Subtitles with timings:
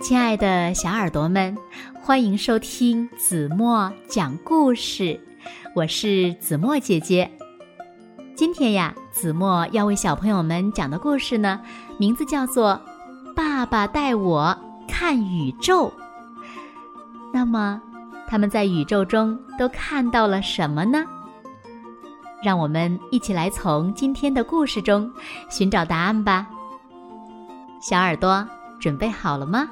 [0.00, 1.56] 亲爱的小耳朵们，
[2.00, 5.20] 欢迎收听子墨讲故事，
[5.74, 7.28] 我是子墨姐姐。
[8.36, 11.60] 今天呀，子墨要为小朋友们讲的故事呢，
[11.98, 12.80] 名字叫做
[13.34, 14.56] 《爸爸带我
[14.86, 15.88] 看宇宙》。
[17.32, 17.82] 那么，
[18.28, 21.04] 他们在宇宙中都看到了什么呢？
[22.40, 25.10] 让我们一起来从今天的故事中
[25.50, 26.46] 寻找答案吧。
[27.80, 28.46] 小耳朵
[28.78, 29.68] 准备好了吗？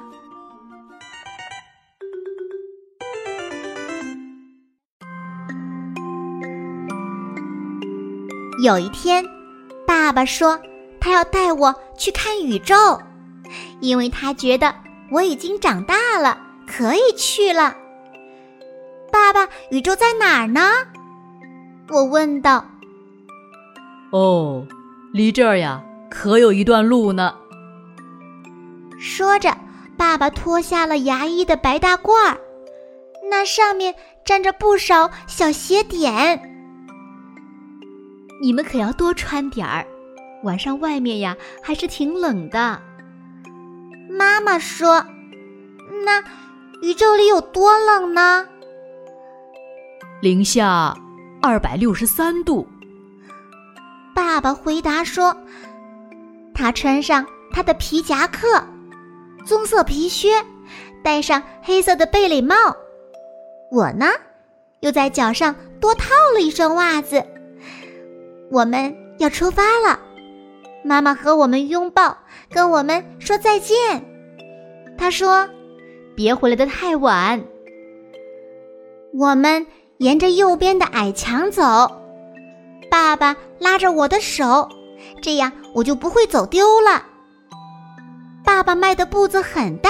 [8.63, 9.23] 有一天，
[9.85, 10.59] 爸爸说
[10.99, 12.75] 他要带我去看宇宙，
[13.79, 14.73] 因为他觉得
[15.11, 17.75] 我已经长大了，可以去了。
[19.11, 20.61] 爸爸，宇宙在哪儿呢？
[21.89, 22.65] 我问道。
[24.11, 24.65] 哦，
[25.13, 27.35] 离这儿呀，可有一段路呢。
[28.99, 29.55] 说着，
[29.95, 32.35] 爸爸脱下了牙医的白大褂，
[33.29, 33.93] 那上面
[34.25, 36.55] 沾着不少小血点。
[38.39, 39.85] 你们可要多穿点儿，
[40.43, 42.79] 晚上外面呀还是挺冷的。
[44.09, 45.05] 妈妈说
[46.05, 46.23] ：“那
[46.81, 48.47] 宇宙里有多冷呢？”
[50.21, 50.95] 零下
[51.41, 52.67] 二百六十三度。
[54.15, 55.35] 爸爸回答说
[56.53, 58.63] ：“他穿上他的皮夹克，
[59.45, 60.29] 棕色皮靴，
[61.03, 62.55] 戴上黑色的贝雷帽。
[63.71, 64.07] 我呢，
[64.79, 67.23] 又在脚上多套了一双袜子。”
[68.49, 69.99] 我们要出发了，
[70.83, 72.17] 妈妈和我们拥抱，
[72.49, 74.03] 跟我们说再见。
[74.97, 75.47] 她说
[76.15, 77.43] ：“别回来的太晚。”
[79.13, 79.65] 我们
[79.97, 81.61] 沿着右边的矮墙走，
[82.89, 84.69] 爸爸拉着我的手，
[85.21, 87.03] 这样我就不会走丢了。
[88.45, 89.89] 爸爸迈的步子很大，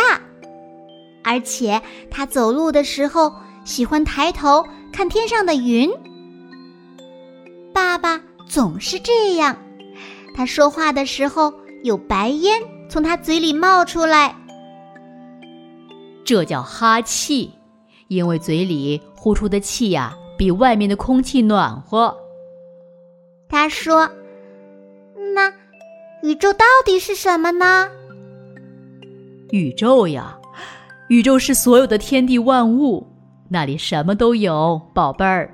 [1.24, 3.32] 而且他走路的时候
[3.66, 5.90] 喜欢抬头看天上的云。
[7.72, 8.20] 爸爸。
[8.50, 9.56] 总是这样，
[10.34, 11.54] 他说话的时候
[11.84, 14.36] 有白烟从他嘴里冒出来，
[16.26, 17.52] 这叫哈气，
[18.08, 22.16] 因为嘴里呼出的气呀比外面的空气暖和。
[23.50, 24.10] 他说
[25.36, 25.52] ：“那
[26.22, 27.90] 宇宙到底是什么呢？”
[29.52, 30.38] 宇宙呀，
[31.10, 33.08] 宇宙是所有的天地万物，
[33.50, 35.54] 那里什么都有，宝贝儿。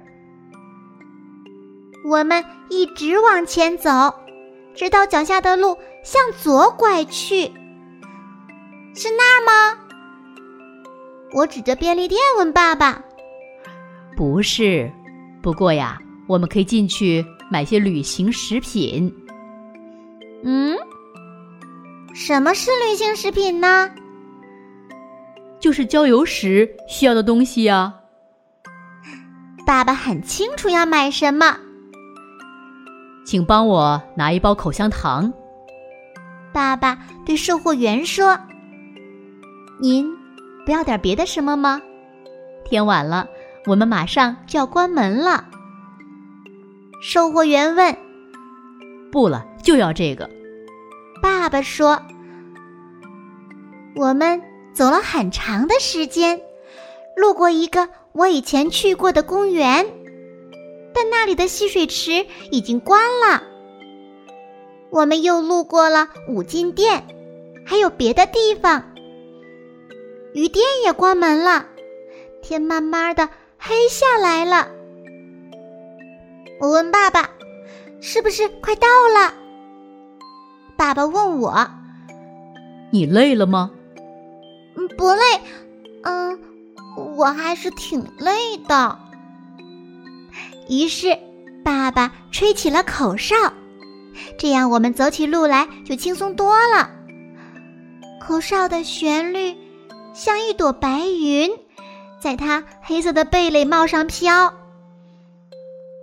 [2.05, 2.43] 我们
[2.73, 3.89] 一直往前走，
[4.73, 7.45] 直到脚下的路向左拐去。
[8.95, 9.77] 是那儿吗？
[11.35, 12.99] 我指着便利店问爸爸
[14.17, 14.91] ：“不是，
[15.43, 19.13] 不过呀，我们可以进去买些旅行食品。”
[20.43, 20.75] 嗯，
[22.15, 23.91] 什么是旅行食品呢？
[25.59, 27.93] 就是郊游时需要的东西呀。
[29.63, 31.59] 爸爸很清楚要买什么。
[33.33, 35.33] 请帮我拿一包口香糖。
[36.53, 36.95] 爸爸
[37.25, 38.37] 对售货员说
[39.81, 40.07] ：“您
[40.63, 41.81] 不要点别的什么吗？
[42.63, 43.27] 天晚了，
[43.65, 45.45] 我们马上就要关门了。”
[47.01, 47.97] 售货员问
[49.11, 50.29] ：“不了，就要这个。”
[51.19, 51.99] 爸爸说
[53.97, 54.39] ：“我们
[54.73, 56.39] 走了很长的时间，
[57.17, 59.83] 路过一个我以前去过的公园。”
[60.93, 63.43] 但那里的戏水池已经关了。
[64.89, 67.03] 我们又路过了五金店，
[67.65, 68.93] 还有别的地方。
[70.33, 71.65] 鱼店也关门了，
[72.41, 74.67] 天慢慢的黑下来了。
[76.59, 77.29] 我问爸爸
[77.99, 79.33] ：“是不是快到了？”
[80.77, 81.67] 爸爸问我
[82.91, 83.71] ：“你累了吗
[84.75, 85.21] ？”“嗯，不累。
[86.03, 86.39] 嗯，
[87.17, 88.99] 我还是挺累的。”
[90.69, 91.17] 于是，
[91.63, 93.35] 爸爸吹起了口哨，
[94.37, 96.89] 这样我们走起路来就轻松多了。
[98.21, 99.55] 口哨的旋律
[100.13, 101.51] 像一朵白云，
[102.19, 104.53] 在他黑色的贝雷帽上飘。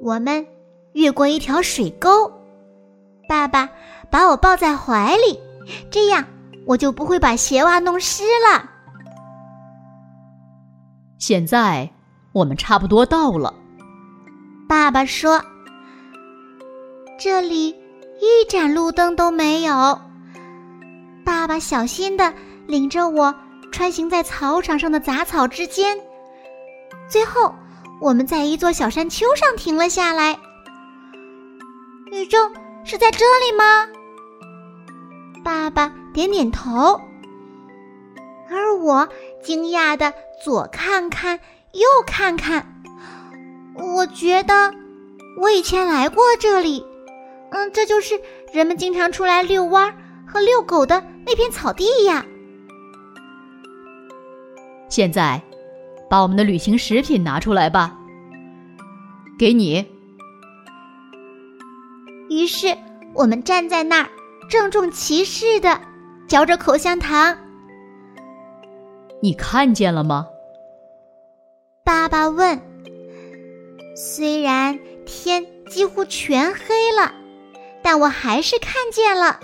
[0.02, 0.46] 我们
[0.92, 2.30] 越过一条水沟，
[3.28, 3.68] 爸爸
[4.10, 5.38] 把我抱在怀里，
[5.90, 6.24] 这样
[6.66, 8.22] 我就不会把鞋袜弄湿
[8.52, 8.68] 了。
[11.18, 11.88] 现在
[12.32, 13.54] 我们差不多到了。
[14.70, 15.42] 爸爸说
[17.18, 17.70] ：“这里
[18.20, 20.00] 一盏路灯都没有。”
[21.26, 22.32] 爸爸小心的
[22.68, 23.34] 领着我
[23.72, 25.98] 穿行在草场上的杂草之间，
[27.08, 27.52] 最后
[28.00, 30.38] 我们在一座小山丘上停了下来。
[32.12, 32.38] 宇宙
[32.84, 33.88] 是在这里吗？
[35.42, 37.00] 爸爸点点头，
[38.48, 39.08] 而我
[39.42, 40.14] 惊讶的
[40.44, 41.40] 左看看，
[41.72, 42.69] 右看看。
[43.76, 44.72] 我觉得
[45.38, 46.84] 我以前来过这里，
[47.50, 48.20] 嗯，这就是
[48.52, 49.94] 人们经常出来遛弯
[50.26, 52.24] 和遛狗的那片草地呀。
[54.88, 55.40] 现在，
[56.08, 57.96] 把我们的旅行食品拿出来吧。
[59.38, 59.86] 给你。
[62.28, 62.76] 于是
[63.14, 64.08] 我们站在那儿，
[64.48, 65.80] 郑重其事的
[66.28, 67.36] 嚼着口香糖。
[69.22, 70.26] 你看见了吗？
[71.84, 72.69] 爸爸问。
[74.20, 77.14] 虽然天几乎全黑了，
[77.80, 79.40] 但我还是看见了。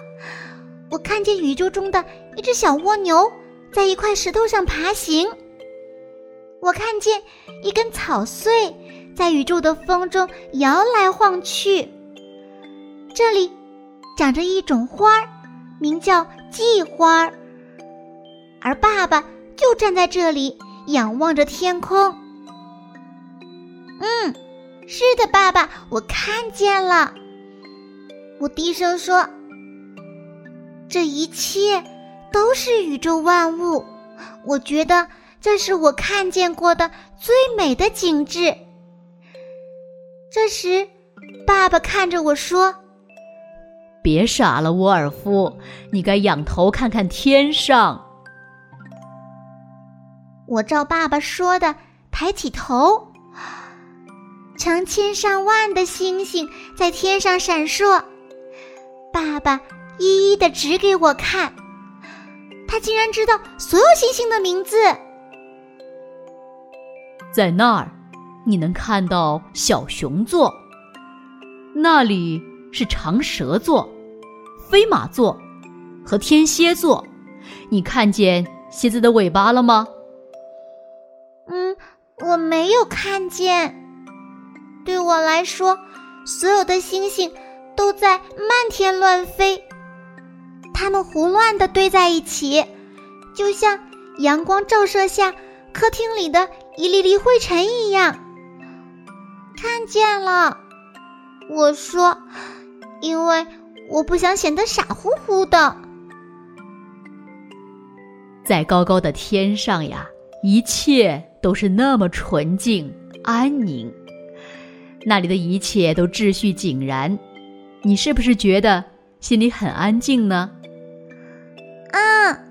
[0.91, 2.05] 我看见宇宙中的
[2.37, 3.33] 一只小蜗牛
[3.73, 5.31] 在一块石头上爬行。
[6.61, 7.23] 我看见
[7.63, 8.77] 一根草穗
[9.17, 11.89] 在宇宙的风中摇来晃去。
[13.15, 13.51] 这里
[14.19, 15.29] 长着一种花儿，
[15.81, 17.33] 名叫蓟花儿。
[18.61, 19.25] 而爸爸
[19.57, 20.59] 就站在这里，
[20.89, 22.15] 仰望着天空。
[24.03, 24.35] 嗯，
[24.87, 27.13] 是的，爸爸，我看见了。
[28.39, 29.29] 我低声说
[30.89, 31.83] ：“这一切
[32.33, 33.85] 都是宇宙万物。”
[34.47, 35.09] 我觉得
[35.41, 38.57] 这是我看见过的最美的景致。
[40.31, 40.89] 这时，
[41.47, 42.75] 爸爸看着我说
[44.03, 45.59] ：“别傻了，沃尔夫，
[45.91, 48.07] 你该仰头看看天上。”
[50.47, 51.75] 我照爸爸说的
[52.13, 53.09] 抬起头，
[54.57, 58.03] 成千上万的星星在天上闪烁。
[59.13, 59.61] 爸爸
[59.99, 61.55] 一一的指给我看，
[62.69, 64.77] 他竟然知道所有星星的名字。
[67.33, 67.91] 在那儿，
[68.47, 70.53] 你能看到小熊座，
[71.75, 72.43] 那里
[72.73, 73.89] 是长蛇座、
[74.69, 75.39] 飞马座
[76.05, 77.07] 和天蝎座。
[77.71, 79.87] 你看见蝎子的尾巴了吗？
[81.49, 81.77] 嗯
[82.25, 83.86] 我没有看见。
[84.87, 85.79] 对我来说，
[86.25, 87.31] 所有的星星
[87.77, 89.63] 都在漫天乱飞，
[90.73, 92.65] 它们胡乱的堆在一起，
[93.35, 93.79] 就像
[94.19, 95.35] 阳光照射下
[95.73, 96.49] 客厅里的
[96.79, 98.17] 一粒粒灰尘一样。
[99.61, 100.57] 看见了，
[101.51, 102.17] 我说，
[103.03, 103.47] 因为
[103.91, 105.77] 我不想显得傻乎乎的。
[108.45, 110.07] 在高高的天上呀，
[110.43, 111.23] 一切。
[111.43, 112.93] 都是那么纯净
[113.23, 113.93] 安宁，
[115.09, 117.17] 那里的一切都秩序井然，
[117.83, 118.83] 你是不是觉得
[119.21, 120.51] 心里很安静呢？
[121.93, 122.43] 啊，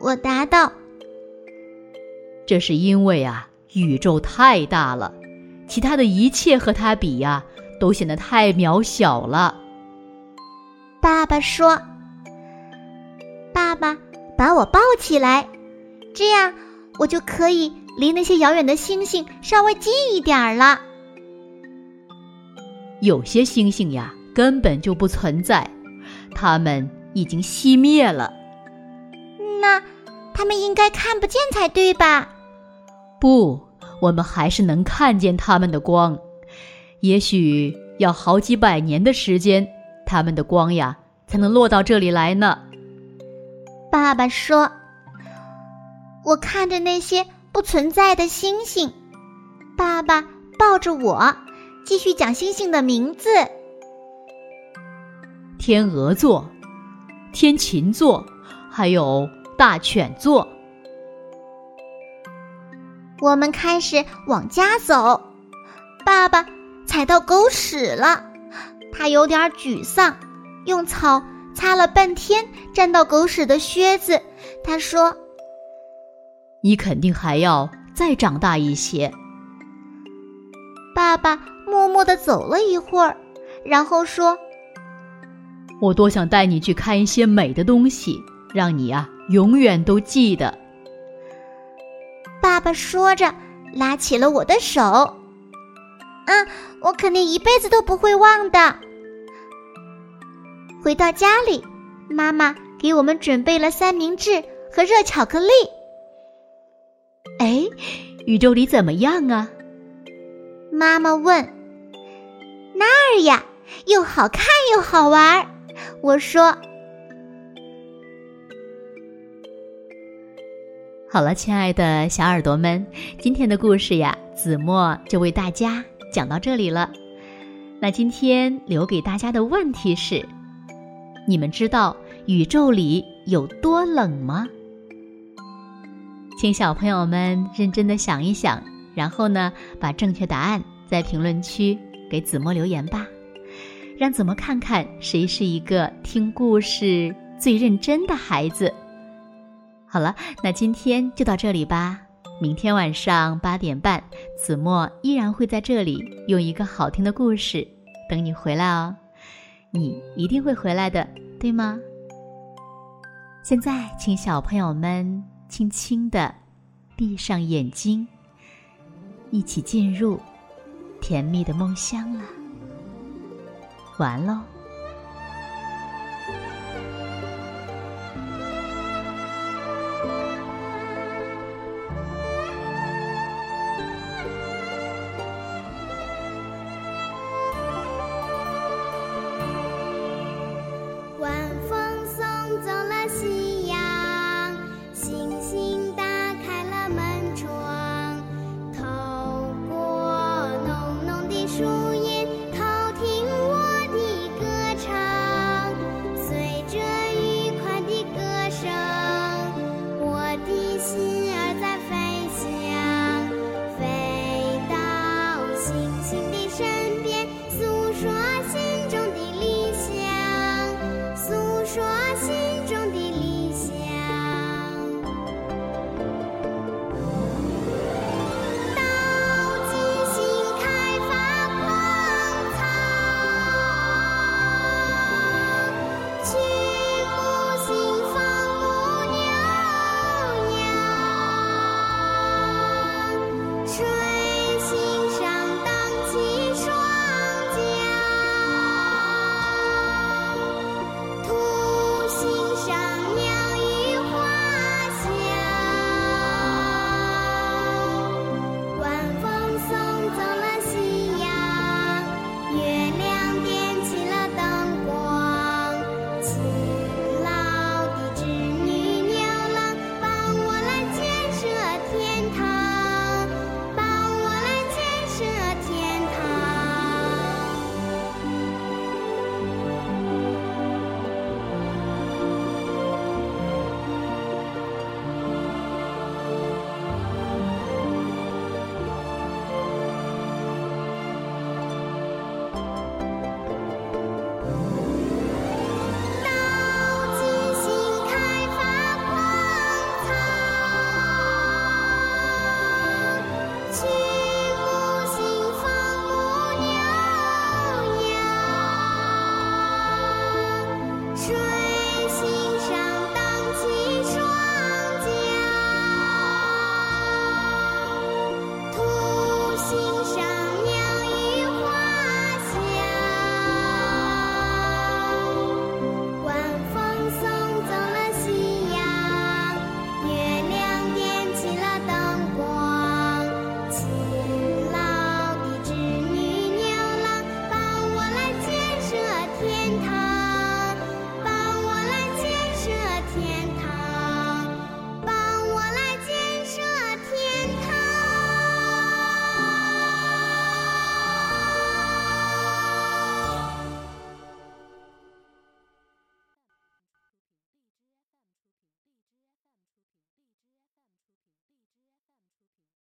[0.00, 0.72] 我答道。
[2.46, 5.12] 这是因为啊，宇宙太大了，
[5.68, 7.44] 其他的一切和它比呀，
[7.78, 9.54] 都显得太渺小了。
[11.02, 11.82] 爸爸说
[13.52, 13.94] ：“爸爸，
[14.38, 15.46] 把我抱起来，
[16.14, 16.54] 这样
[16.98, 20.80] 我就可以。”离那些遥远的星星稍微近一点儿了。
[23.00, 25.68] 有些星星呀，根本就不存在，
[26.34, 28.32] 它们已经熄灭了。
[29.60, 29.82] 那
[30.34, 32.28] 它们应该看不见才对吧？
[33.20, 33.60] 不，
[34.00, 36.18] 我们还是能看见它们的光。
[37.00, 39.68] 也许要好几百年的时间，
[40.06, 40.96] 它们的光呀，
[41.26, 42.58] 才能落到这里来呢。
[43.90, 44.70] 爸爸说
[46.24, 48.92] ：“我看着那些。”不存在的星星，
[49.76, 50.22] 爸爸
[50.58, 51.34] 抱着我，
[51.84, 53.28] 继续讲星星的名字：
[55.58, 56.48] 天鹅座、
[57.32, 58.24] 天琴座，
[58.70, 60.46] 还有大犬座。
[63.20, 65.20] 我们开始往家走，
[66.04, 66.46] 爸爸
[66.86, 68.22] 踩到狗屎了，
[68.92, 70.16] 他有点沮丧，
[70.66, 71.22] 用草
[71.54, 74.20] 擦了半天沾到狗屎的靴子。
[74.62, 75.16] 他说。
[76.60, 79.12] 你肯定还要再长大一些。
[80.92, 83.16] 爸爸默默地走了一会儿，
[83.64, 84.38] 然后说
[85.80, 88.18] ：“我多想带你去看一些美的东西，
[88.54, 90.56] 让你啊永远都记得。”
[92.40, 93.34] 爸爸说着，
[93.74, 94.80] 拉起了我的手。
[96.26, 96.46] “嗯，
[96.82, 98.76] 我肯定一辈子都不会忘的。”
[100.82, 101.64] 回到家里，
[102.08, 105.48] 妈妈给我们准备了三明治和热巧克力。
[107.40, 107.64] 哎，
[108.26, 109.48] 宇宙里怎么样啊？
[110.72, 111.57] 妈妈问。
[112.78, 113.44] 那儿呀，
[113.86, 115.44] 又好看又好玩。
[116.00, 116.56] 我说。
[121.10, 122.86] 好了，亲爱的小耳朵们，
[123.18, 126.92] 今天的故事呀，子墨就为大家讲到这里了。
[127.80, 130.24] 那今天留给大家的问题是：
[131.26, 134.46] 你们知道宇宙里有多冷吗？
[136.40, 138.62] 请小朋友们认真的想一想，
[138.94, 141.76] 然后呢，把正确答案在评论区
[142.10, 143.06] 给子墨留言吧，
[143.98, 148.72] 让子墨看看谁是一个听故事最认真的孩子。
[149.86, 152.00] 好了，那今天就到这里吧。
[152.40, 154.02] 明天晚上八点半，
[154.38, 157.66] 子墨依然会在这里用一个好听的故事
[158.08, 158.94] 等你回来哦。
[159.70, 161.06] 你一定会回来的，
[161.40, 161.78] 对吗？
[163.42, 166.32] 现在，请小朋友们轻轻的
[166.94, 168.06] 闭上眼睛，
[169.30, 170.20] 一起进入
[171.00, 172.24] 甜蜜的梦乡了。
[173.98, 174.57] 完喽。